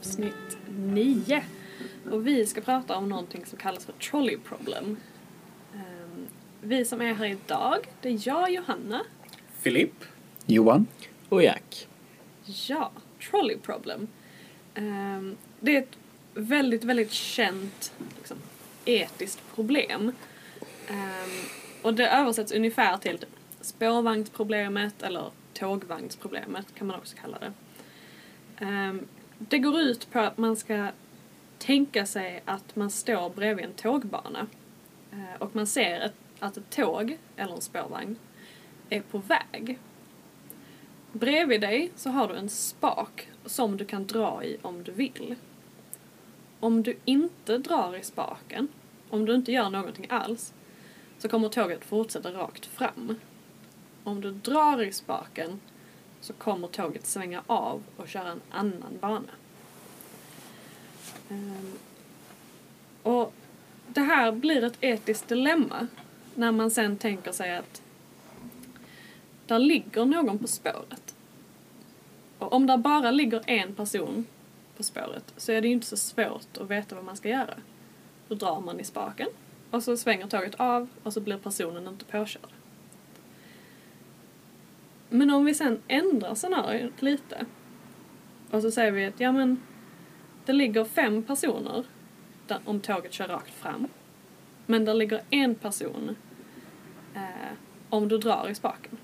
[0.00, 1.42] Avsnitt 9
[2.10, 4.96] och vi ska prata om någonting som kallas för trolley problem.
[5.74, 6.26] Ehm,
[6.60, 9.04] Vi som är här idag, det är jag, Johanna.
[9.58, 10.04] Filip.
[10.46, 10.86] Johan?
[11.28, 11.88] Och Jack.
[12.68, 12.90] Ja,
[13.30, 14.08] trolley problem.
[14.74, 15.98] Ehm, Det är ett
[16.34, 18.36] väldigt, väldigt känt liksom,
[18.84, 20.12] etiskt problem.
[20.88, 21.30] Ehm,
[21.82, 23.28] Och det översätts ungefär till typ
[23.60, 27.52] spårvagnsproblemet eller tågvagnsproblemet kan man också kalla det.
[29.48, 30.88] Det går ut på att man ska
[31.58, 34.46] tänka sig att man står bredvid en tågbana
[35.12, 38.16] eh, och man ser ett, att ett tåg eller en spårvagn
[38.90, 39.78] är på väg.
[41.12, 45.34] Bredvid dig så har du en spak som du kan dra i om du vill.
[46.60, 48.68] Om du inte drar i spaken,
[49.10, 50.54] om du inte gör någonting alls,
[51.18, 53.14] så kommer tåget fortsätta rakt fram.
[54.04, 55.60] Om du drar i spaken
[56.20, 59.32] så kommer tåget svänga av och köra en annan bana.
[61.28, 61.72] Ehm,
[63.02, 63.32] och
[63.86, 65.86] det här blir ett etiskt dilemma
[66.34, 67.82] när man sen tänker sig att
[69.46, 71.14] där ligger någon på spåret.
[72.38, 74.26] Och om där bara ligger en person
[74.76, 77.54] på spåret så är det ju inte så svårt att veta vad man ska göra.
[78.28, 79.28] Då drar man i spaken
[79.70, 82.50] och så svänger tåget av och så blir personen inte påkörd.
[85.10, 87.46] Men om vi sen ändrar scenariot lite
[88.50, 89.62] och så säger vi att ja men
[90.44, 91.84] det ligger fem personer
[92.46, 93.88] där, om tåget kör rakt fram.
[94.66, 96.16] Men där ligger en person
[97.14, 97.52] eh,
[97.88, 98.98] om du drar i spaken.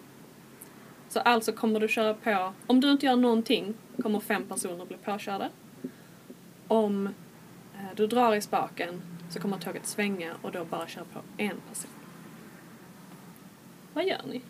[1.08, 4.96] Så alltså kommer du köra på, om du inte gör någonting kommer fem personer bli
[4.96, 5.48] påkörda.
[6.68, 7.06] Om
[7.74, 11.56] eh, du drar i spaken så kommer tåget svänga och då bara köra på en
[11.68, 11.90] person.
[13.92, 14.42] Vad gör ni?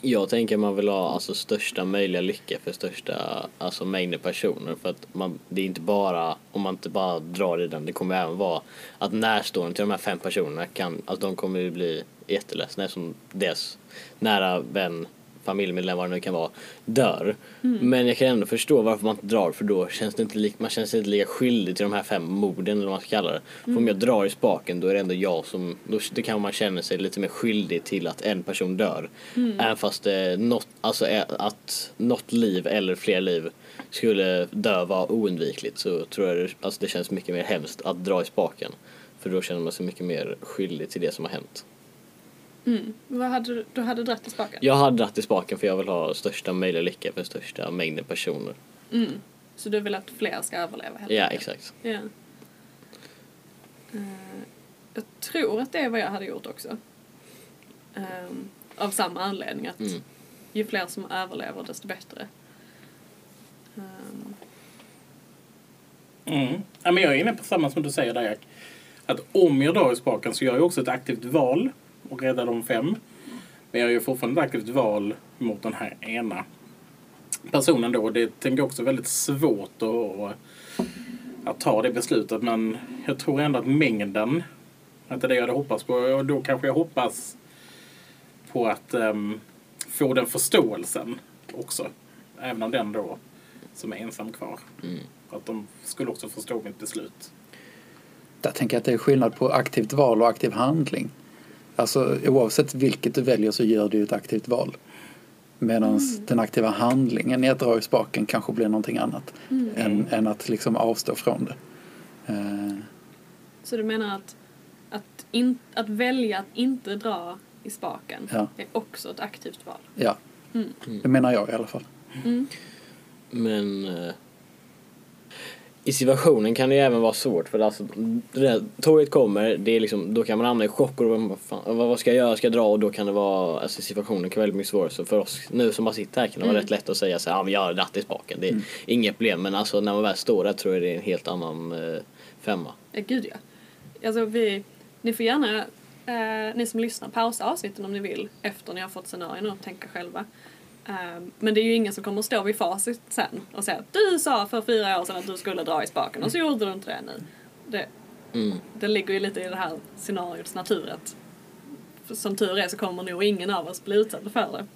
[0.00, 4.74] Jag tänker man vill ha alltså största möjliga lycka för största alltså mängden personer.
[4.82, 7.92] För att man, det är inte bara om man inte bara drar i den det
[7.92, 8.62] kommer även vara
[8.98, 13.14] att närstående till de här fem personerna kan alltså de kommer ju bli jätteledsna eftersom
[13.32, 13.78] deras
[14.18, 15.06] nära vän
[15.46, 16.50] familjemedlem vad det nu kan vara
[16.84, 17.36] dör.
[17.80, 20.56] Men jag kan ändå förstå varför man inte drar för då känns det inte lika,
[20.58, 23.32] man känns inte lika skyldig till de här fem morden eller vad man ska kalla
[23.32, 23.40] det.
[23.64, 26.40] För om jag drar i spaken då är det ändå jag som, då, då kan
[26.40, 29.08] man känna sig lite mer skyldig till att en person dör.
[29.58, 33.50] Även fast eh, något, alltså eh, att något liv eller fler liv
[33.90, 38.04] skulle dö var oundvikligt så tror jag det, alltså det känns mycket mer hemskt att
[38.04, 38.72] dra i spaken.
[39.20, 41.64] För då känner man sig mycket mer skyldig till det som har hänt.
[42.66, 42.94] Mm.
[43.08, 44.58] Vad hade du, du hade dratt i spaken?
[44.62, 48.04] Jag hade dragit i spaken för jag vill ha största möjliga lycka för största mängden
[48.04, 48.54] personer.
[48.92, 49.12] Mm.
[49.56, 51.72] Så du vill att fler ska överleva helt Ja, exakt.
[51.82, 51.98] Ja.
[53.92, 54.00] Eh,
[54.94, 56.76] jag tror att det är vad jag hade gjort också.
[57.94, 60.02] Ehm, av samma anledning att Mm.
[60.52, 62.28] ju fler som överlever desto bättre.
[63.76, 64.34] Ehm,
[66.28, 66.62] Mm.
[66.82, 68.38] Ja, men jag är inne på samma som du säger där Jack.
[69.06, 71.70] Att om jag drar i spaken så gör jag också ett aktivt val
[72.10, 72.96] och räddar de fem.
[73.72, 76.44] Men jag gör fortfarande ett aktivt val mot den här ena
[77.50, 78.10] personen då.
[78.10, 80.36] Det tänker jag också är väldigt svårt att,
[81.44, 82.42] att ta det beslutet.
[82.42, 84.42] Men jag tror ändå att mängden,
[85.08, 85.94] att det är det jag hade hoppats på.
[85.94, 87.36] Och då kanske jag hoppas
[88.52, 89.40] på att ehm,
[89.88, 91.20] få den förståelsen
[91.52, 91.86] också.
[92.40, 93.18] Även av den då
[93.74, 94.58] som är ensam kvar.
[94.82, 94.98] Mm.
[95.30, 97.32] Att de skulle också förstå mitt beslut.
[98.42, 101.10] Jag tänker att det är skillnad på aktivt val och aktiv handling.
[101.76, 104.76] Alltså oavsett vilket du väljer så gör du ett aktivt val.
[105.58, 109.34] Medan den aktiva handlingen i att dra i spaken kanske blir någonting annat
[109.76, 111.54] än, än att liksom avstå från det.
[112.32, 112.74] Eh,
[113.62, 114.36] så du menar att,
[114.90, 118.48] att, in, att välja att inte dra i spaken Ja.
[118.56, 119.76] är också ett aktivt val?
[119.94, 120.16] ja,
[120.52, 120.68] Mm.
[121.02, 121.84] det menar jag i alla fall.
[122.24, 122.46] Mm.
[123.30, 124.12] Men eh,
[125.86, 127.86] i situationen kan det ju även vara svårt för alltså,
[128.80, 131.98] tåget kommer, det är liksom, då kan man hamna i chock och vad, fan, vad
[132.00, 134.42] ska jag göra, ska jag dra och då kan det vara, alltså situationen kan vara
[134.42, 134.90] väldigt mycket svårare.
[134.90, 136.62] Så för oss nu som bara sitter här kan det vara Mm.
[136.62, 138.60] rätt lätt att säga så här, ja men jag har dratt i spaken, det är
[138.86, 139.42] inget problem.
[139.42, 142.00] Men alltså när man väl står där tror jag det är en helt annan eh,
[142.40, 142.72] femma.
[142.92, 143.36] Ja, gud ja.
[144.08, 144.64] Alltså vi,
[145.02, 145.58] ni får gärna,
[146.06, 149.60] eh, ni som lyssnar, pausa avsnitten om ni vill efter ni har fått scenarierna och
[149.64, 150.24] tänka själva.
[150.88, 153.78] Eh, men det är ju ingen som kommer att stå vid facit sen och säga
[153.78, 156.38] att du sa för fyra år sedan att du skulle dra i spaken och så
[156.38, 157.22] gjorde du inte det nu.
[157.66, 157.86] Det,
[158.32, 158.58] Mm.
[158.74, 161.16] det ligger ju lite i det här scenariots natur att
[162.16, 164.66] som tur är så kommer nog ingen av oss bli utsatta för det.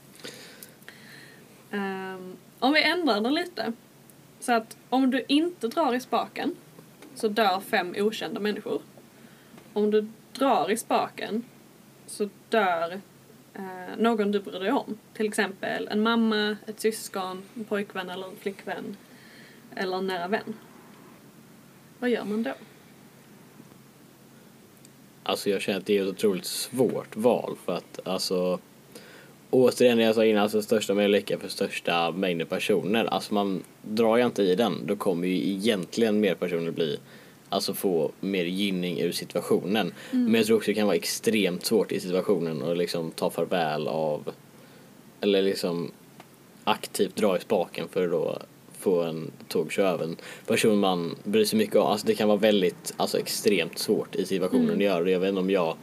[1.76, 3.72] Ehm, om vi ändrar det lite.
[4.40, 6.56] Så att om du inte drar i spaken
[7.14, 8.82] så dör fem okända människor.
[9.72, 11.44] Om du drar i spaken
[12.06, 13.00] så dör
[13.54, 14.98] eh, någon du bryr dig om.
[15.14, 18.96] Till exempel en mamma, ett syskon, en pojkvän eller en flickvän.
[19.76, 20.54] Eller en nära vän.
[21.98, 22.52] Vad gör man då?
[25.22, 28.58] Alltså jag känner att det är ett otroligt svårt val för att alltså
[29.50, 33.04] återigen det jag sa innan, alltså största möjliga lycka för största mängden personer.
[33.04, 36.98] Alltså man drar jag inte i den då kommer ju egentligen mer personer bli
[37.50, 39.92] alltså få mer gynning ur situationen.
[40.10, 43.88] Men jag tror också det kan vara extremt svårt i situationen att liksom ta farväl
[43.88, 44.30] av
[45.20, 45.90] eller liksom
[46.64, 48.38] aktivt dra i spaken för att då
[48.78, 50.16] få en tåg att köra över en
[50.46, 51.86] person man bryr sig mycket om.
[51.86, 55.10] Alltså det kan vara väldigt, alltså extremt svårt i situationen att göra det.
[55.10, 55.76] Jag vet inte om jag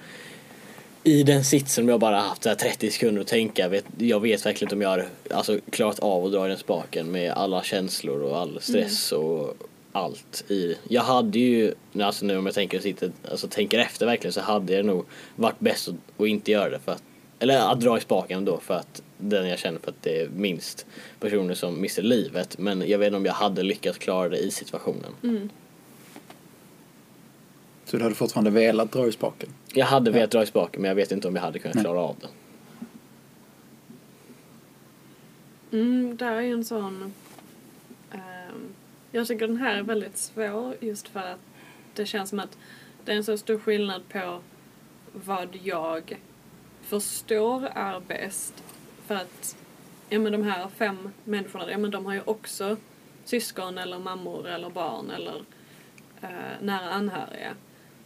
[1.03, 4.19] i den sitsen om jag bara haft så här 30 sekunder att tänka, vet, jag
[4.19, 7.31] vet verkligen inte om jag har alltså, klarat av att dra i den spaken med
[7.31, 9.57] alla känslor och all stress och
[9.97, 10.77] allt i.
[10.89, 14.75] Jag hade ju, alltså nu om jag tänker, sitter, alltså, tänker efter verkligen så hade
[14.75, 15.05] det nog
[15.35, 17.03] varit bäst att, att inte göra det för att,
[17.39, 20.29] eller att dra i spaken då för att den jag känner för att det är
[20.29, 20.85] minst
[21.19, 24.51] personer som mister livet men jag vet inte om jag hade lyckats klara det i
[24.51, 25.11] situationen.
[25.23, 25.49] Mm.
[27.85, 29.49] Så du hade fortfarande velat dra i spaken?
[29.73, 31.83] Jag hade velat dra i spaken men jag vet inte om jag hade kunnat Nej.
[31.83, 32.27] klara av det.
[35.77, 37.13] Mm, där är en sån
[39.17, 41.39] jag tycker den här är väldigt svår just för att
[41.93, 42.57] det känns som att
[43.05, 44.41] det är en så stor skillnad på
[45.13, 46.17] vad jag
[46.81, 48.63] förstår är bäst.
[49.05, 49.57] För att
[50.09, 52.77] ja, men de här fem människorna, ja, men de har ju också
[53.25, 55.43] syskon eller mammor eller barn eller
[56.21, 57.55] eh, nära anhöriga.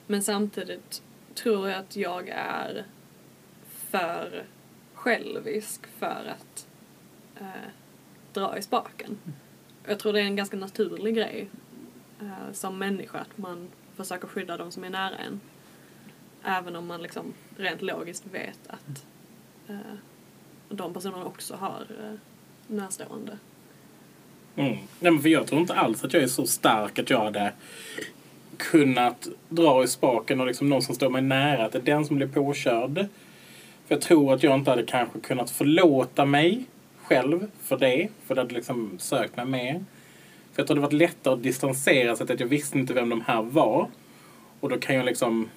[0.07, 1.01] Men samtidigt
[1.35, 2.85] tror jag att jag är
[3.89, 4.43] för
[4.93, 6.67] självisk för att
[7.39, 7.69] eh,
[8.33, 9.17] dra i spaken.
[9.25, 9.40] Mm.
[9.87, 11.49] Jag tror det är en ganska naturlig grej
[12.21, 15.39] eh, som människa att man försöker skydda de som är nära en.
[16.43, 19.05] Även om man liksom rent logiskt vet att
[19.67, 19.75] eh,
[20.69, 22.17] de personerna också har eh,
[22.67, 23.37] närstående.
[24.55, 24.71] Mm.
[24.71, 27.53] Nej, men för jag tror inte alls att jag är så stark att jag hade
[28.57, 32.05] kunnat dra i spaken och liksom någon som står mig nära, att det är den
[32.05, 32.95] som blir påkörd.
[33.87, 36.65] För jag tror att jag inte hade kanske kunnat förlåta mig
[37.11, 39.85] själv för det, för det hade liksom sökt mig mer.
[40.53, 43.21] För jag tror det varit lättare att distansera sig att jag visste inte vem de
[43.21, 43.89] här var.
[44.59, 45.49] Och då kan jag liksom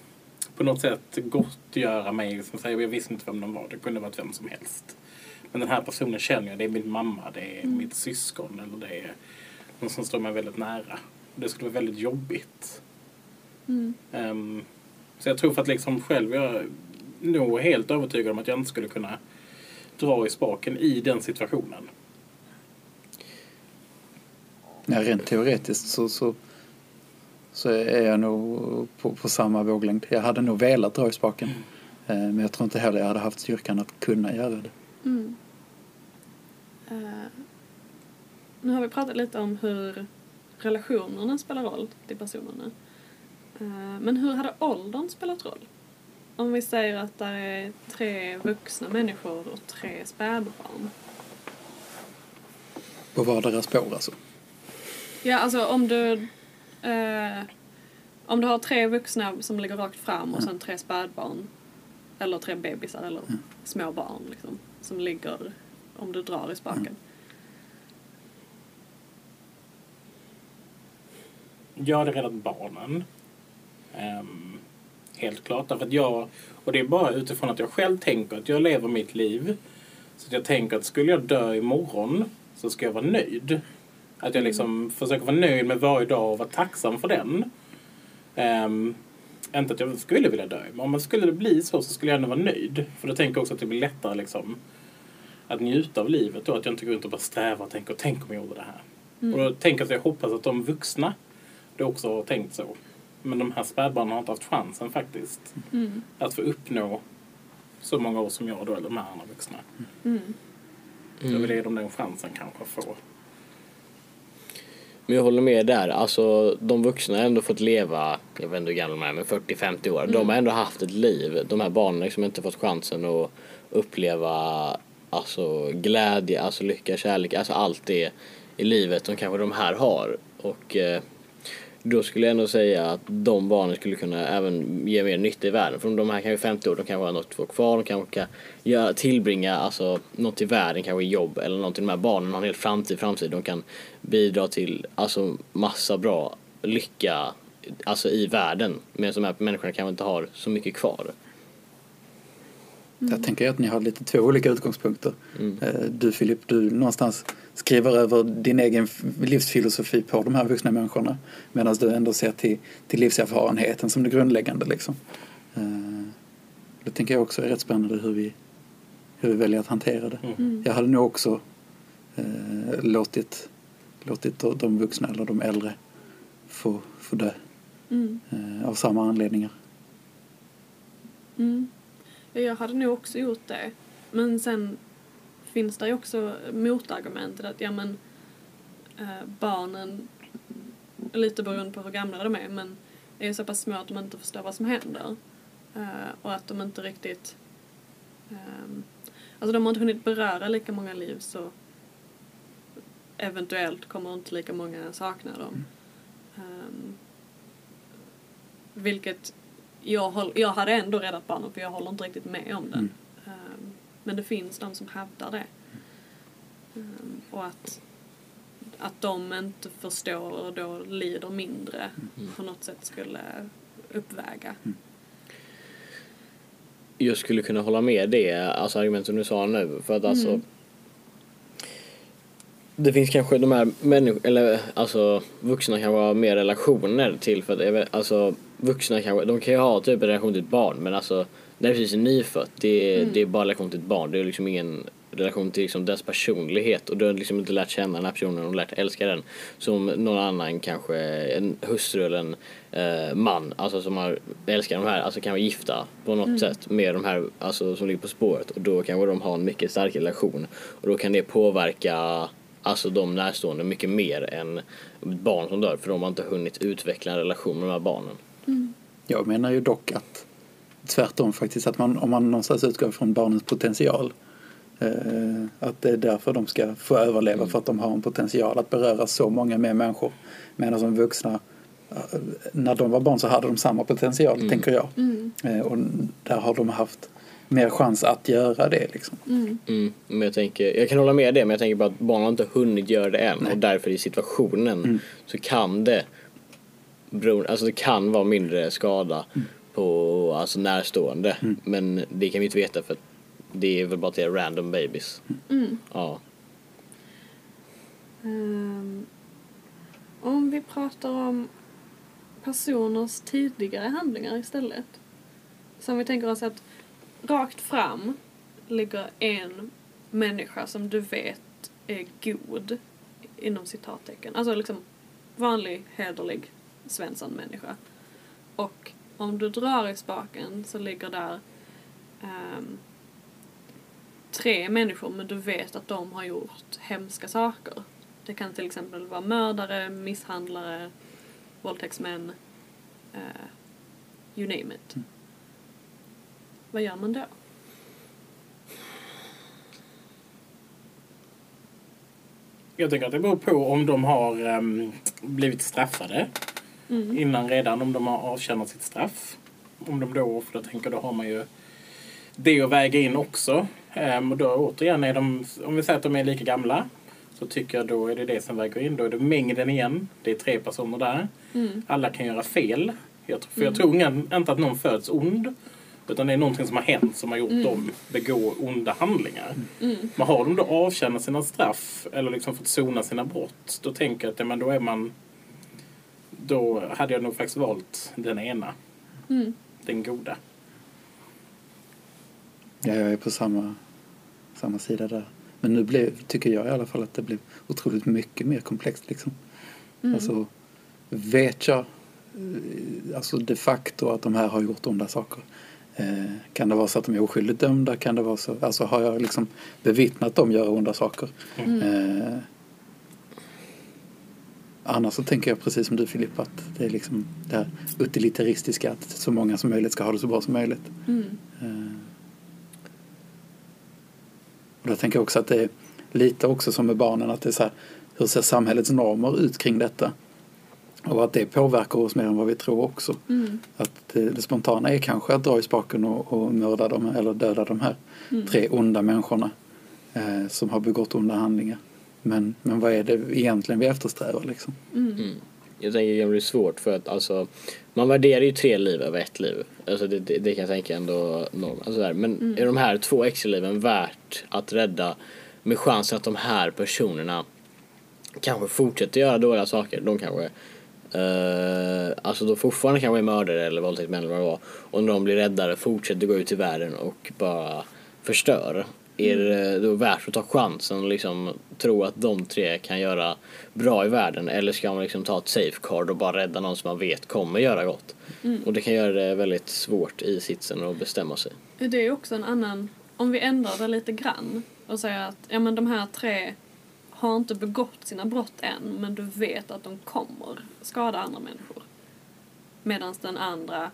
[0.56, 2.36] på något sätt gottgöra mig.
[2.36, 3.66] Liksom säga, jag visste inte vem de var.
[3.70, 4.96] Det kunde varit vem som helst.
[5.52, 6.58] Men den här personen känner jag.
[6.58, 9.12] Det är min mamma, det är mitt syskon eller det är
[9.80, 10.98] någon som står mig väldigt nära.
[11.34, 12.82] Det skulle vara väldigt jobbigt.
[14.12, 14.62] Ehm,
[15.18, 16.66] så jag tror för att liksom själv, jag är
[17.20, 19.18] nog helt övertygad om att jag inte skulle kunna
[19.98, 21.88] dra i spaken i den situationen.
[24.86, 26.34] Ja, rent teoretiskt så, så,
[27.52, 30.06] så är jag nog på, på samma våglängd.
[30.08, 31.48] Jag hade nog velat dra i spaken.
[32.06, 34.70] Eh, Men jag tror inte heller jag hade haft styrkan att kunna göra det.
[35.04, 35.36] Mm.
[36.88, 37.28] Eh,
[38.60, 40.06] nu har vi pratat lite om hur
[40.58, 42.70] relationerna spelar roll till personerna.
[43.60, 45.58] Eh, men hur hade åldern spelat roll?
[46.36, 50.90] Om vi säger att det är tre vuxna människor och tre spädbarn.
[53.14, 54.12] På vardera spår alltså.
[55.22, 56.12] Ja, alltså om du...
[56.82, 57.42] Eh,
[58.26, 61.48] om du har tre vuxna som ligger rakt fram och sen tre spädbarn.
[62.18, 63.22] Eller tre bebisar eller
[63.64, 64.58] små barn liksom.
[64.80, 65.52] Som ligger
[65.96, 66.96] om du drar i spaken.
[71.74, 73.04] Jag hade räddat barnen.
[73.96, 74.53] Ehm,
[75.16, 75.68] helt klart.
[75.68, 76.28] Därför att jag,
[76.64, 79.56] och det är bara utifrån att jag själv tänker att jag lever mitt liv.
[80.16, 82.24] Så att jag tänker att skulle jag dö imorgon
[82.56, 83.60] så ska jag vara nöjd.
[84.18, 87.50] Att jag liksom försöker vara nöjd med varje dag och vara tacksam för den.
[88.34, 88.94] Ehm,
[89.54, 92.28] inte att jag skulle vilja dö men skulle det bli så så skulle jag ändå
[92.28, 92.84] vara nöjd.
[93.00, 94.56] För då tänker jag också att det blir lättare liksom
[95.48, 96.54] att njuta av livet då.
[96.54, 98.64] Att jag inte går runt och bara strävar och tänker, tänk om jag gjorde det
[98.66, 98.80] här.
[99.32, 101.14] Och då tänker jag att jag hoppas att de vuxna
[101.76, 102.66] det också har tänkt så.
[103.26, 105.54] Men de här spädbarnen har inte haft chansen faktiskt.
[105.72, 106.02] Mm.
[106.18, 107.00] Att få uppnå
[107.80, 109.56] så många år som jag då, eller de här andra vuxna.
[110.04, 110.34] Mm.
[111.20, 112.94] Då vill dem den chansen kanske att få.
[115.06, 115.88] Men jag håller med där.
[115.88, 119.24] Alltså de vuxna har ändå fått leva, jag vet inte hur gamla de är, men
[119.24, 120.06] 40-50 år.
[120.06, 121.46] De har ändå haft ett liv.
[121.48, 123.30] De här barnen har liksom inte fått chansen att
[123.70, 124.30] uppleva
[125.10, 128.12] alltså, glädje, alltså lycka, kärlek, alltså allt det
[128.56, 130.16] i livet som kanske de här har.
[130.36, 131.02] Och eh,
[131.86, 135.50] då skulle jag ändå säga att de barnen skulle kunna även ge mer nytta i
[135.50, 135.80] världen.
[135.80, 138.26] För de här kanske 50 år, de kanske har något få kvar, de kanske kan
[138.62, 141.86] göra, tillbringa alltså, något i världen, kanske jobb eller någonting.
[141.86, 143.28] De här barnen har en hel framtid framför sig.
[143.28, 143.62] De kan
[144.00, 147.34] bidra till alltså, massa bra lycka
[147.84, 148.80] alltså, i världen.
[148.92, 151.06] Medan de här människorna kanske inte har så mycket kvar.
[153.10, 155.12] Jag tänker att ni har lite två olika utgångspunkter.
[155.38, 155.58] Mm.
[155.62, 158.88] Eh, Du Filip, du någonstans skriver över din egen
[159.20, 161.18] livsfilosofi på de här vuxna människorna.
[161.52, 162.58] Medan du ändå ser till,
[162.88, 164.66] till livserfarenheten som det grundläggande.
[164.66, 164.94] Liksom.
[165.54, 165.62] Eh,
[166.84, 168.32] Det tänker jag också är rätt spännande hur vi,
[169.20, 170.18] hur vi väljer att hantera det.
[170.38, 170.62] Mm.
[170.66, 171.40] Jag hade nog också
[172.16, 172.24] eh,
[172.82, 173.48] låtit,
[174.02, 175.74] låtit de- de vuxna eller de äldre
[176.48, 177.30] få, få dö
[177.90, 178.20] Mm.
[178.30, 179.50] eh, av samma anledningar.
[181.36, 181.68] Mm.
[182.34, 183.70] Ja, Jag hade nog också gjort det.
[184.10, 184.78] Men sen
[185.44, 187.98] finns det ju också motargumentet att ja men
[188.98, 190.08] eh, barnen,
[191.12, 192.76] lite beroende på hur gamla de är, men
[193.18, 195.16] är ju så pass små att de inte förstår vad som händer.
[195.74, 197.36] Eh, och att de inte riktigt...
[198.30, 198.82] ehm,
[199.38, 201.50] alltså de har inte hunnit beröra lika många liv så
[203.18, 205.64] eventuellt kommer inte lika många sakna dem.
[206.36, 206.94] Ehm,
[208.74, 209.34] vilket
[209.84, 212.78] jag, håll, jag hade ändå räddat barnen för jag håller inte riktigt med om det.
[212.78, 212.90] Mm.
[213.26, 213.72] Ehm,
[214.04, 215.44] men det finns de som hävdar det.
[216.80, 217.80] Ehm, och att,
[218.78, 221.90] att de inte förstår och då lider mindre
[222.36, 223.20] på något sätt skulle
[223.92, 224.54] uppväga.
[226.98, 229.80] Jag skulle kunna hålla med det, alltså argument som du sa nu.
[229.84, 230.28] För att alltså...
[230.28, 230.42] Mm.
[232.76, 237.82] Det finns kanske de här människor, eller alltså vuxna kan ha mer relationer till för
[237.82, 240.94] att alltså vuxna kanske, de kan ju ha typ en relation till ett barn men
[240.94, 241.26] alltså
[241.58, 243.10] när det precis är nyfött, det, är- Mm.
[243.14, 244.10] det är bara relation till ett barn.
[244.10, 247.70] Det är liksom ingen relation till liksom dess personlighet och du har liksom inte lärt
[247.70, 249.22] känna den här personen och lärt älska den
[249.58, 250.96] som någon annan kanske,
[251.36, 252.36] en hustru eller en
[252.72, 256.70] eh, man, alltså som har älskar de här, alltså kan vara gifta på något sätt
[256.70, 259.70] med de här, alltså som ligger på spåret och då kanske de har en mycket
[259.70, 260.46] stark relation
[260.80, 262.28] och då kan det påverka
[262.66, 264.60] Alltså de närstående mycket mer än
[265.00, 268.14] barn som dör för de har inte hunnit utveckla en relation med de här barnen.
[269.06, 270.26] Jag menar ju dock att
[270.86, 274.12] tvärtom faktiskt att man, om man någonstans utgår från barnens potential
[274.78, 278.58] eh, att det är därför de ska få överleva för att de har en potential
[278.58, 280.12] att beröra så många mer människor.
[280.56, 281.40] Medan som vuxna,
[281.90, 282.20] eh,
[282.52, 284.88] när de var barn så hade de samma potential tänker jag.
[284.96, 285.32] Mm.
[285.44, 285.78] Eh, och
[286.22, 287.08] där har de haft
[287.48, 289.18] mer chans att göra det liksom.
[289.28, 289.58] Mm.
[289.66, 292.22] Mm, men jag, tänker, jag kan hålla med det men jag tänker bara att barnen
[292.22, 294.98] har inte hunnit göra det än och därför i situationen Mm.
[295.26, 296.04] så kan det
[297.20, 299.26] bero, alltså det kan vara mindre skada
[299.74, 303.00] på alltså närstående men det kan vi inte veta för att
[303.52, 305.22] det är väl bara till random babies.
[305.48, 305.78] Mm.
[305.92, 306.20] Ja.
[308.22, 309.06] Ehm,
[310.20, 311.48] om vi pratar om
[312.44, 315.00] personers tidigare handlingar istället.
[315.78, 316.62] Så om vi tänker oss att
[317.22, 318.16] rakt fram
[318.68, 319.70] ligger en
[320.10, 322.78] människa som du vet är god,
[323.36, 324.36] inom citattecken.
[324.36, 324.76] Alltså liksom
[325.36, 326.50] vanlig, hederlig
[326.86, 327.76] Svensson-människa.
[328.56, 331.40] Och om du drar i spaken så ligger där
[332.22, 332.78] ehm,
[334.30, 337.82] tre människor men du vet att de har gjort hemska saker.
[338.26, 340.90] Det kan till exempel vara mördare, misshandlare,
[341.62, 342.32] våldtäktsmän,
[343.12, 343.20] eh,
[344.34, 344.94] you name it.
[346.70, 347.24] Vad gör man då?
[352.76, 356.28] Jag tänker att det beror på om de har ehm, blivit straffade
[356.90, 357.18] Mm.
[357.18, 359.36] innan redan, om de har avtjänat sitt straff.
[359.78, 361.44] Om de då, för då tänker då har man ju
[362.36, 363.66] det att väga in också.
[363.92, 366.84] Ehm, och då återigen är de, om vi säger att de är lika gamla,
[367.38, 368.96] så tycker jag då är det det som väger in.
[368.96, 370.08] Då är det mängden igen.
[370.22, 371.28] Det är tre personer där.
[371.54, 371.82] Mm.
[371.86, 372.92] Alla kan göra fel.
[373.26, 375.54] Jag, för jag tror ingen, inte att någon föds ond.
[376.08, 379.54] Utan det är någonting som har hänt som har gjort dem begå onda handlingar.
[379.80, 379.96] Mm.
[380.16, 383.80] Men har de då avtjänat sina straff eller liksom fått sona sina brott.
[383.82, 385.12] Då tänker jag att ja, men då är man...
[386.46, 388.74] Då hade jag nog faktiskt valt den ena.
[389.28, 389.54] Mm.
[389.82, 390.36] Den goda.
[392.80, 393.74] Ja, jag är på samma,
[394.54, 395.28] samma sida där.
[395.60, 399.08] Men nu blev, tycker jag i alla fall att det blev otroligt mycket mer komplext.
[399.08, 399.32] Liksom.
[400.02, 400.14] Mm.
[400.14, 400.46] Alltså,
[401.08, 405.42] vet jag eh, alltså de facto att de här har gjort onda saker?
[405.96, 407.96] Eh, kan det vara så att de är oskyldigt dömda?
[407.96, 409.46] Kan det vara så, alltså har jag liksom
[409.82, 411.28] bevittnat dem göra onda saker?
[411.56, 411.82] Mm.
[411.82, 412.38] Eh,
[414.84, 418.92] annars så tänker jag precis som du Filippa att det är liksom det här utilitaristiska
[418.92, 420.90] att så många som möjligt ska ha det så bra som möjligt.
[421.06, 421.24] Mm.
[421.60, 421.92] Eh,
[424.82, 425.68] Och då tänker jag också att det är
[426.12, 427.72] lite också som med barnen att det är så här,
[428.16, 430.12] hur ser samhällets normer ut kring detta?
[431.04, 433.16] Och att det påverkar oss mer än vad vi tror också.
[433.28, 433.58] Mm.
[433.76, 437.34] Att det, det spontana är kanske att dra i spaken och, och mörda dem eller
[437.34, 437.96] döda de här
[438.30, 438.46] Mm.
[438.46, 439.50] tre onda människorna
[440.12, 441.78] eh, som har begått onda handlingar.
[442.26, 444.74] Men, men vad är det egentligen vi eftersträvar liksom?
[444.94, 445.12] Mm.
[445.12, 445.34] Mm.
[445.78, 447.46] Jag tänker det kan bli svårt för att alltså
[447.94, 449.64] man värderar ju tre liv över ett liv.
[449.86, 451.78] Alltså det, det, det kan jag tänka ändå norm.
[451.84, 452.12] Alltså där.
[452.12, 455.16] Men är de här två extra-liven värt att rädda
[455.62, 457.44] med chansen att de här personerna
[458.40, 460.00] kanske fortsätter göra dåliga saker.
[460.00, 460.50] De kanske
[461.14, 464.58] Uh, alltså då fortfarande kanske är mördare eller våldtäktsmän eller vad det var.
[464.64, 467.84] Och när de blir räddare fortsätter gå ut i världen och bara
[468.22, 468.86] förstör.
[469.16, 473.36] Är det då värt att ta chansen och liksom tro att de tre kan göra
[473.72, 474.48] bra i världen?
[474.48, 477.60] Eller ska man liksom ta ett safeguard och bara rädda någon som man vet kommer
[477.60, 478.14] göra gott?
[478.64, 481.52] Och det kan göra det väldigt svårt i sitsen att bestämma sig.
[481.78, 485.58] Det är också en annan, om vi ändrar det lite grann och säger att ja,
[485.58, 486.54] men de här tre
[487.10, 491.82] har inte begått sina brott än men du vet att de kommer skada andra människor.
[492.82, 493.90] Medan den andra,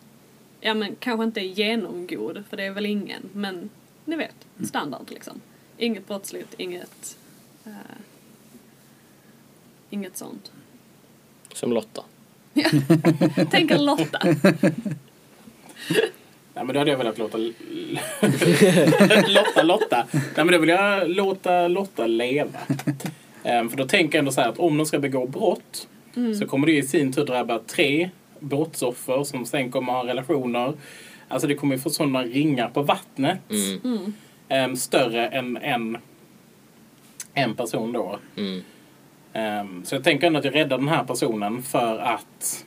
[0.61, 3.71] ja men kanske inte är genomgod för det är väl ingen men
[4.11, 5.41] ni vet, standard liksom.
[5.79, 7.17] Inget brottsligt, inget
[7.65, 7.73] eh,
[9.91, 10.53] inget sånt.
[11.53, 12.03] Som Lotta.
[13.51, 14.19] Tänk en Lotta.
[16.55, 17.39] Nej men då hade jag velat låta
[19.29, 20.07] Lotta Lotta.
[20.13, 22.59] Nej men då vill jag låta Lotta leva.
[23.45, 25.89] Ehm, för då tänker jag ändå så här att om de ska begå brott
[26.39, 30.73] så kommer det i sin tur drabba tre brottsoffer som sen kommer ha relationer.
[31.31, 33.39] Alltså det kommer ju få sådana ringar på vattnet.
[33.85, 34.13] Mm.
[34.49, 35.99] Ehm, större än en,
[37.35, 38.19] en person då.
[38.37, 38.61] Mm.
[39.33, 42.65] Ehm, så jag tänker ändå att jag räddar den här personen för att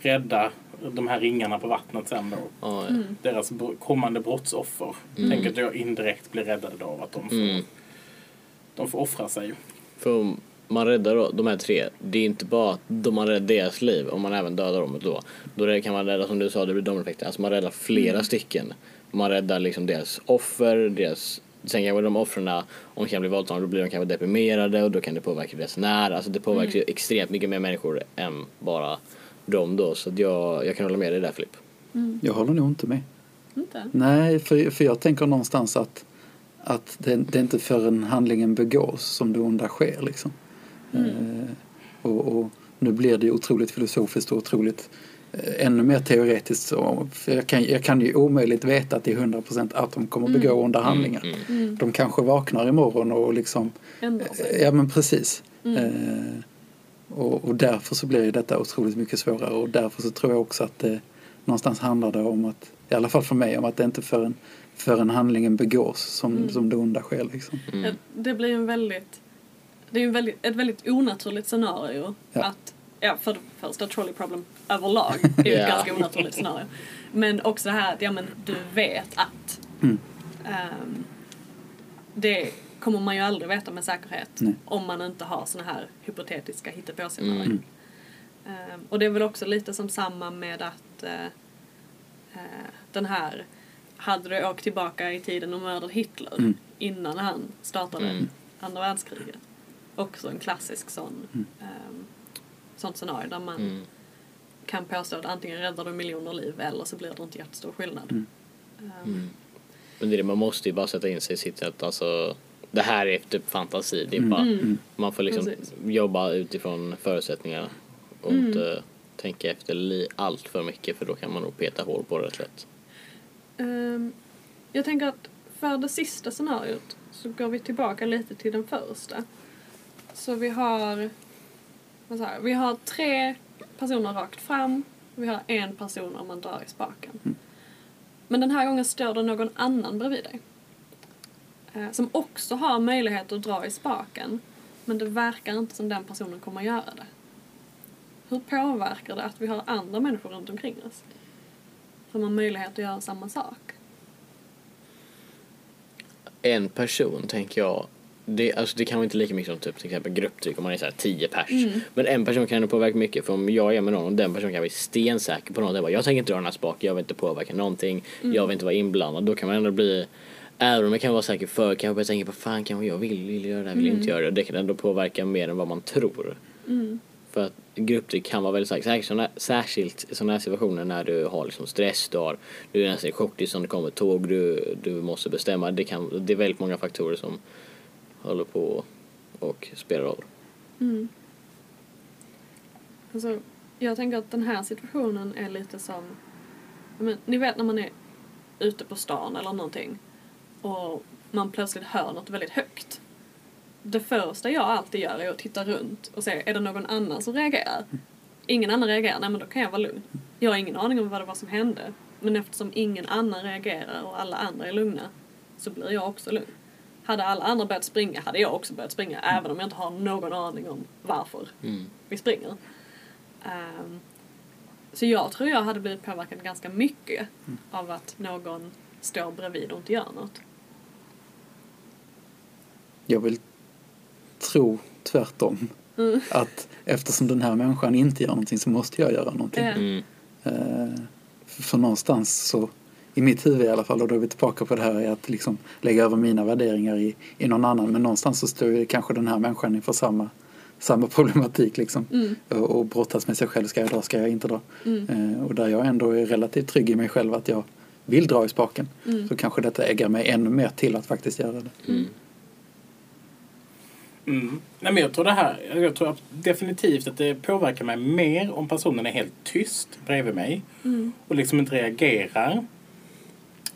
[0.00, 0.50] rädda
[0.92, 2.36] de här ringarna på vattnet sen då.
[2.68, 2.84] Ja,
[3.22, 4.94] Deras kommande brottsoffer.
[5.16, 7.62] Tänker att jag indirekt blir räddad då av att de får, Mm.
[8.74, 9.52] de får offra sig.
[9.98, 10.34] För
[10.68, 13.82] man räddar då, de här tre, det är inte bara att de man räddar deras
[13.82, 15.20] liv, om man även dödar dem då.
[15.54, 17.26] Då kan man rädda, som du sa, det blir dominoeffekter.
[17.26, 18.72] Alltså man räddar flera stycken.
[19.10, 23.60] Man räddar liksom deras offer, deras Sen kanske de offren, om de kan bli våldtagna,
[23.60, 26.16] då blir de kanske deprimerade och då kan det påverka deras nära.
[26.16, 28.98] Alltså det påverkar ju extremt mycket mer människor än bara
[29.46, 29.94] dem då.
[29.94, 31.56] Så att jag, jag kan hålla med dig där Filip.
[32.22, 33.00] Jag håller nog inte med.
[33.54, 33.90] Inte?
[33.92, 36.04] Nej, för, för jag tänker någonstans att,
[36.64, 40.02] att det, det är inte förrän handlingen begås som det onda sker.
[40.02, 40.32] Liksom.
[40.96, 41.44] Eh,
[42.02, 44.90] och, och nu blir det otroligt filosofiskt och otroligt
[45.32, 46.72] eh, ännu mer teoretiskt.
[47.26, 50.52] Jag, kan, jag kan ju omöjligt veta att det är 100% att de kommer begå
[50.52, 51.22] onda handlingar.
[51.24, 51.62] Mm.
[51.62, 51.76] Mm.
[51.76, 54.62] De kanske vaknar imorgon och liksom sig.
[54.62, 55.42] Ja men precis.
[55.64, 55.84] Mm.
[55.84, 56.42] Eh,
[57.08, 60.40] och, och därför så blir ju detta otroligt mycket svårare och därför så tror jag
[60.40, 61.00] också att det
[61.44, 64.34] någonstans handlar det om att, i alla fall för mig, om att det inte förrän,
[64.74, 66.48] förrän handlingen begås som, Mm.
[66.48, 67.58] som det onda sker liksom.
[67.72, 67.94] Mm.
[68.14, 69.20] Det blir en väldigt,
[69.90, 72.14] det är ju väldigt, ett väldigt onaturligt scenario.
[72.32, 72.44] Ja.
[72.44, 76.64] Att, ja för det första trolley problem överlag är ju ett ganska onaturligt scenario.
[77.12, 79.98] Men också det här att ja, men du vet att Mm.
[80.44, 81.04] ehm,
[82.14, 84.54] det kommer man ju aldrig veta med säkerhet Nej.
[84.64, 87.44] om man inte har såna här hypotetiska hittepåscenarier.
[87.44, 87.62] Mm.
[88.46, 91.24] Ehm, och det är väl också lite som samma med att eh,
[92.34, 93.44] eh, den här
[93.96, 96.54] hade du åkt tillbaka i tiden och mördat Hitler Mm.
[96.78, 98.28] innan han startade Mm.
[98.60, 99.36] andra världskriget.
[99.96, 101.28] Också en klassisk sån
[101.60, 102.04] ehm,
[102.76, 103.82] sånt scenario där man Mm.
[104.66, 108.10] kan påstå att antingen räddar du miljoner liv eller så blir det inte jättestor skillnad.
[108.12, 108.26] Mm.
[109.04, 109.30] Mm.
[110.00, 111.82] Men det är det, man måste ju bara sätta in sig i sitt sätt.
[111.82, 112.36] Alltså,
[112.70, 114.06] det här är typ fantasi.
[114.10, 114.78] Det är bara, Mm.
[114.96, 115.72] Man får liksom Precis.
[115.86, 117.68] jobba utifrån förutsättningarna
[118.22, 118.46] och Mm.
[118.46, 118.82] inte
[119.16, 122.26] tänka efter li- allt för mycket för då kan man nog peta hål på det
[122.26, 122.66] rätt lätt.
[123.56, 124.12] Ehm,
[124.72, 125.28] jag tänker att
[125.58, 129.24] för det sista scenariot så går vi tillbaka lite till den första.
[130.16, 131.10] Så vi har,
[132.08, 133.34] vad säger, vi har tre
[133.78, 134.82] personer rakt fram
[135.16, 137.36] och vi har en person om man drar i spaken.
[138.28, 140.40] Men den här gången står det någon annan bredvid dig.
[141.72, 144.40] Eh, som också har möjlighet att dra i spaken
[144.84, 147.06] men det verkar inte som den personen kommer att göra det.
[148.28, 151.04] Hur påverkar det att vi har andra människor runt omkring oss?
[152.12, 153.72] Som har möjlighet att göra samma sak.
[156.42, 157.86] En person tänker jag
[158.26, 160.72] det, alltså det kan vara inte lika mycket som typ, till exempel grupptryck om man
[160.72, 161.50] är så här 10 pers.
[161.50, 161.80] Mm.
[161.94, 164.34] Men en person kan ändå påverka mycket för om jag är med någon och den
[164.34, 165.74] personen kan bli stensäker på något.
[165.74, 168.46] Jag, bara, jag tänker inte dra den här spaken, jag vill inte påverka någonting, jag
[168.46, 169.24] vill inte vara inblandad.
[169.24, 170.06] Då kan man ändå bli
[170.58, 173.26] Även om jag kan vara säker för kanske börja tänka på fan kanske jag vill,
[173.26, 174.30] vill göra det här, vill inte göra det.
[174.30, 176.36] Det kan ändå påverka mer än vad man tror.
[176.66, 177.00] Mm.
[177.30, 178.84] För att grupptryck kan vara väldigt starkt.
[178.84, 182.36] Särskilt såna, särskilt i sådana här situationer när du har liksom stress, du, har,
[182.72, 185.70] du är nästan i chocktillstånd, det kommer tåg, du, du måste bestämma.
[185.70, 187.38] Det, kan, det är väldigt många faktorer som
[188.26, 188.84] håller på
[189.38, 190.24] och spelar roll.
[190.80, 191.08] Mm.
[193.12, 193.40] Alltså,
[193.78, 196.04] jag tänker att den här situationen är lite som...
[196.98, 197.90] Men, ni vet när man är
[198.58, 199.98] ute på stan eller någonting
[200.62, 203.00] och man plötsligt hör något väldigt högt.
[203.82, 207.22] Det första jag alltid gör är att titta runt och se, är det någon annan
[207.22, 207.84] som reagerar?
[208.46, 210.02] Ingen annan reagerar, nej men då kan jag vara lugn.
[210.38, 211.92] Jag har ingen aning om vad det var som hände.
[212.20, 215.02] Men eftersom ingen annan reagerar och alla andra är lugna
[215.58, 216.46] så blir jag också lugn.
[217.06, 219.90] Hade alla andra börjat springa hade jag också börjat springa även om jag inte har
[219.90, 221.86] någon aning om varför Mm.
[222.08, 222.56] vi springer.
[223.42, 224.00] Ehm,
[224.92, 227.28] så jag tror jag hade blivit påverkad ganska mycket
[227.70, 230.40] av att någon står bredvid och inte gör något.
[233.06, 233.38] Jag vill
[234.38, 235.68] tro tvärtom.
[235.96, 236.20] Mm.
[236.30, 239.64] Att eftersom den här människan inte gör någonting så måste jag göra någonting.
[239.64, 240.02] Mm.
[240.44, 241.00] Eh,
[241.46, 242.68] för någonstans så,
[243.18, 245.06] i mitt huvud i alla fall, och då är vi tillbaka på det här i
[245.06, 247.92] att liksom lägga över mina värderingar i, i någon annan.
[247.92, 250.30] Men någonstans så står ju kanske den här människan inför samma,
[250.78, 252.06] samma problematik liksom.
[252.12, 252.36] Mm.
[252.48, 254.60] Och, och brottas med sig själv, ska jag dra, ska jag inte dra?
[254.86, 255.08] Mm.
[255.08, 257.64] Eh, och där jag ändå är relativt trygg i mig själv att jag
[258.04, 258.88] vill dra i spaken.
[259.06, 259.28] Mm.
[259.28, 261.92] Så kanske detta äggar mig ännu mer till att faktiskt göra det.
[261.92, 262.06] Mm.
[264.26, 264.60] Mm.
[264.80, 268.52] Nej, men jag tror det här, jag tror att definitivt att det påverkar mig mer
[268.52, 271.12] om personen är helt tyst bredvid mig Mm.
[271.28, 272.64] och liksom inte reagerar.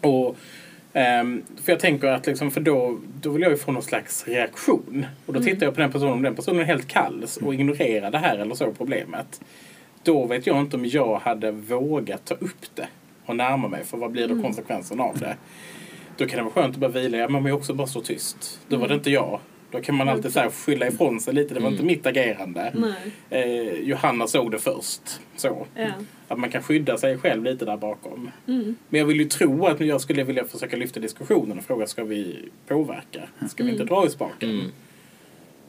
[0.01, 0.37] Och,
[0.93, 4.29] ehm, för jag tänker att liksom, för då, då vill jag ju få någon slags
[4.29, 5.07] reaktion.
[5.27, 8.11] Och då tittar jag på den personen, om den personen är helt kall och ignorerar
[8.11, 9.41] det här eller så problemet.
[10.03, 12.89] Då vet jag inte om jag hade vågat ta upp det
[13.27, 13.85] och närma mig.
[13.85, 15.37] För vad blir då konsekvensen av det?
[16.17, 17.17] Då kan det vara skönt att bara vila.
[17.17, 18.61] Men om jag också bara står tyst.
[18.69, 19.41] Då var det inte jag.
[19.71, 21.55] Då kan man alltid så här skylla ifrån sig lite.
[21.55, 22.73] Det var inte mitt agerande.
[22.75, 23.13] Nej.
[23.31, 25.21] Eh, Johanna såg det först.
[25.37, 25.67] Så.
[25.75, 25.89] Ja.
[26.29, 28.31] Att man kan skydda sig själv lite där bakom.
[28.47, 28.77] Mm.
[28.89, 32.05] Men jag vill ju tro att jag skulle vilja försöka lyfta diskussionen och fråga ska
[32.05, 33.21] vi påverka?
[33.49, 34.51] Ska vi inte dra i spaken?
[34.51, 34.73] Mm.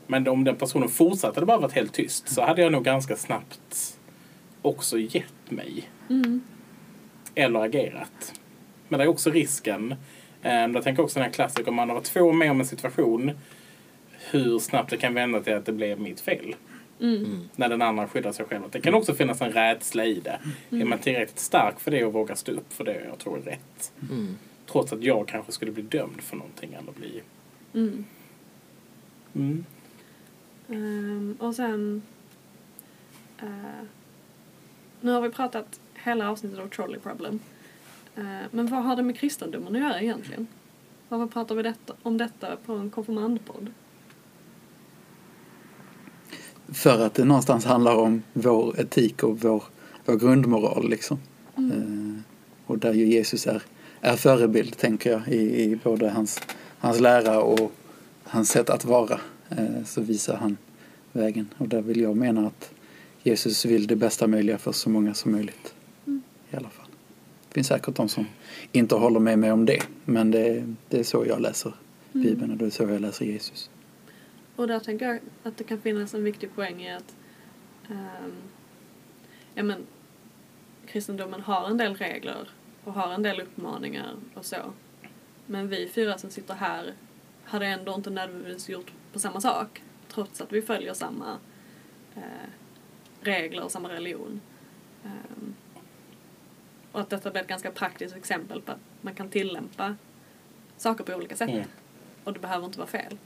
[0.08, 3.16] Men om den personen fortsatte det bara varit helt tyst så hade jag nog ganska
[3.16, 3.98] snabbt
[4.62, 5.90] också gett mig.
[6.10, 6.42] Mm.
[7.36, 8.34] Eller agerat.
[8.88, 9.96] Men det är också risken.
[10.42, 12.66] Eh, jag tänker också den här klassiker om man har varit två med om en
[12.66, 13.32] situation.
[14.32, 16.56] Hur snabbt det kan vända till att det blev mitt fel.
[17.00, 17.50] Mm.
[17.56, 18.64] När den andra skyddar sig själv.
[18.72, 20.40] Det kan också finnas en rädsla i det.
[20.70, 23.42] Är man tillräckligt stark för det och vågar stå upp för det jag tror är
[23.42, 23.94] rätt.
[24.12, 24.38] Mm.
[24.72, 27.22] Trots att jag kanske skulle bli dömd för någonting eller bli...
[27.74, 28.06] Mm.
[29.34, 29.66] Mm.
[30.70, 32.02] Ehm, och sen...
[33.40, 33.86] eh,
[35.02, 37.40] nu har vi pratat hela avsnittet om trolley problem.
[38.16, 40.48] Eh, men vad har det med kristendomen att göra egentligen?
[41.10, 43.72] Varför pratar vi detta, om detta på en konfirmandpodd?
[46.72, 49.64] För att det någonstans handlar om vår etik och vår,
[50.06, 51.20] vår grundmoral liksom.
[51.58, 52.22] Eh,
[52.66, 53.62] och där ju Jesus är,
[54.02, 56.42] är förebild tänker jag i, i både hans,
[56.80, 57.72] hans lära och
[58.24, 59.20] hans sätt att vara.
[59.50, 60.58] Eh, så visar han
[61.12, 61.48] vägen.
[61.58, 62.72] Och där vill jag mena att
[63.24, 65.74] Jesus vill det bästa möjliga för så många som möjligt.
[66.52, 66.88] I alla fall.
[67.48, 68.26] Det finns säkert de som
[68.72, 69.84] inte håller med mig om det.
[70.06, 71.74] Men det, det är så jag läser
[72.12, 73.70] Bibeln och det är så jag läser Jesus.
[74.62, 77.16] Och där tänker jag att det kan finnas en viktig poäng i att
[77.90, 78.34] ehm,
[79.54, 79.88] ja, men,
[80.86, 82.50] kristendomen har en del regler
[82.84, 84.74] och har en del uppmaningar och så.
[85.46, 86.94] Men vi fyra som sitter här
[87.44, 91.38] hade ändå inte nödvändigtvis gjort på samma sak trots att vi följer samma
[92.16, 92.50] eh,
[93.22, 94.42] regler och samma religion.
[95.06, 95.56] Ehm,
[96.92, 99.96] och att detta blir ett ganska praktiskt exempel på att man kan tillämpa
[100.78, 101.50] saker på olika sätt.
[101.50, 101.68] Mm.
[102.24, 103.18] Och det behöver inte vara fel.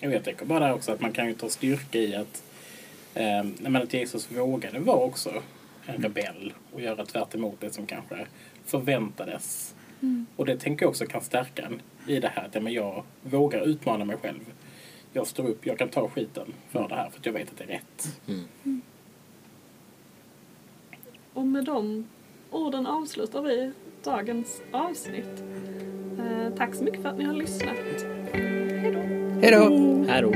[0.00, 2.42] Jag tänker bara där också att man kan ju ta styrka i att,
[3.14, 5.42] eh, men att Jesus vågade vara också
[5.86, 8.26] en rebell och göra tvärt emot det som kanske
[8.64, 9.74] förväntades.
[10.36, 13.68] Och det tänker jag också kan stärka en i det här att men jag vågar
[13.68, 14.40] utmana mig själv.
[15.12, 17.58] Jag står upp, jag kan ta skiten för det här för att jag vet att
[17.58, 18.20] det är rätt.
[18.28, 18.82] Mm.
[21.32, 22.08] Och med de
[22.50, 23.72] orden avslutar vi
[24.04, 25.42] dagens avsnitt.
[26.18, 27.76] Eh, tack så mycket för att ni har lyssnat.
[28.32, 29.25] Hej då!
[29.42, 29.64] Hej då!
[30.08, 30.32] Här då.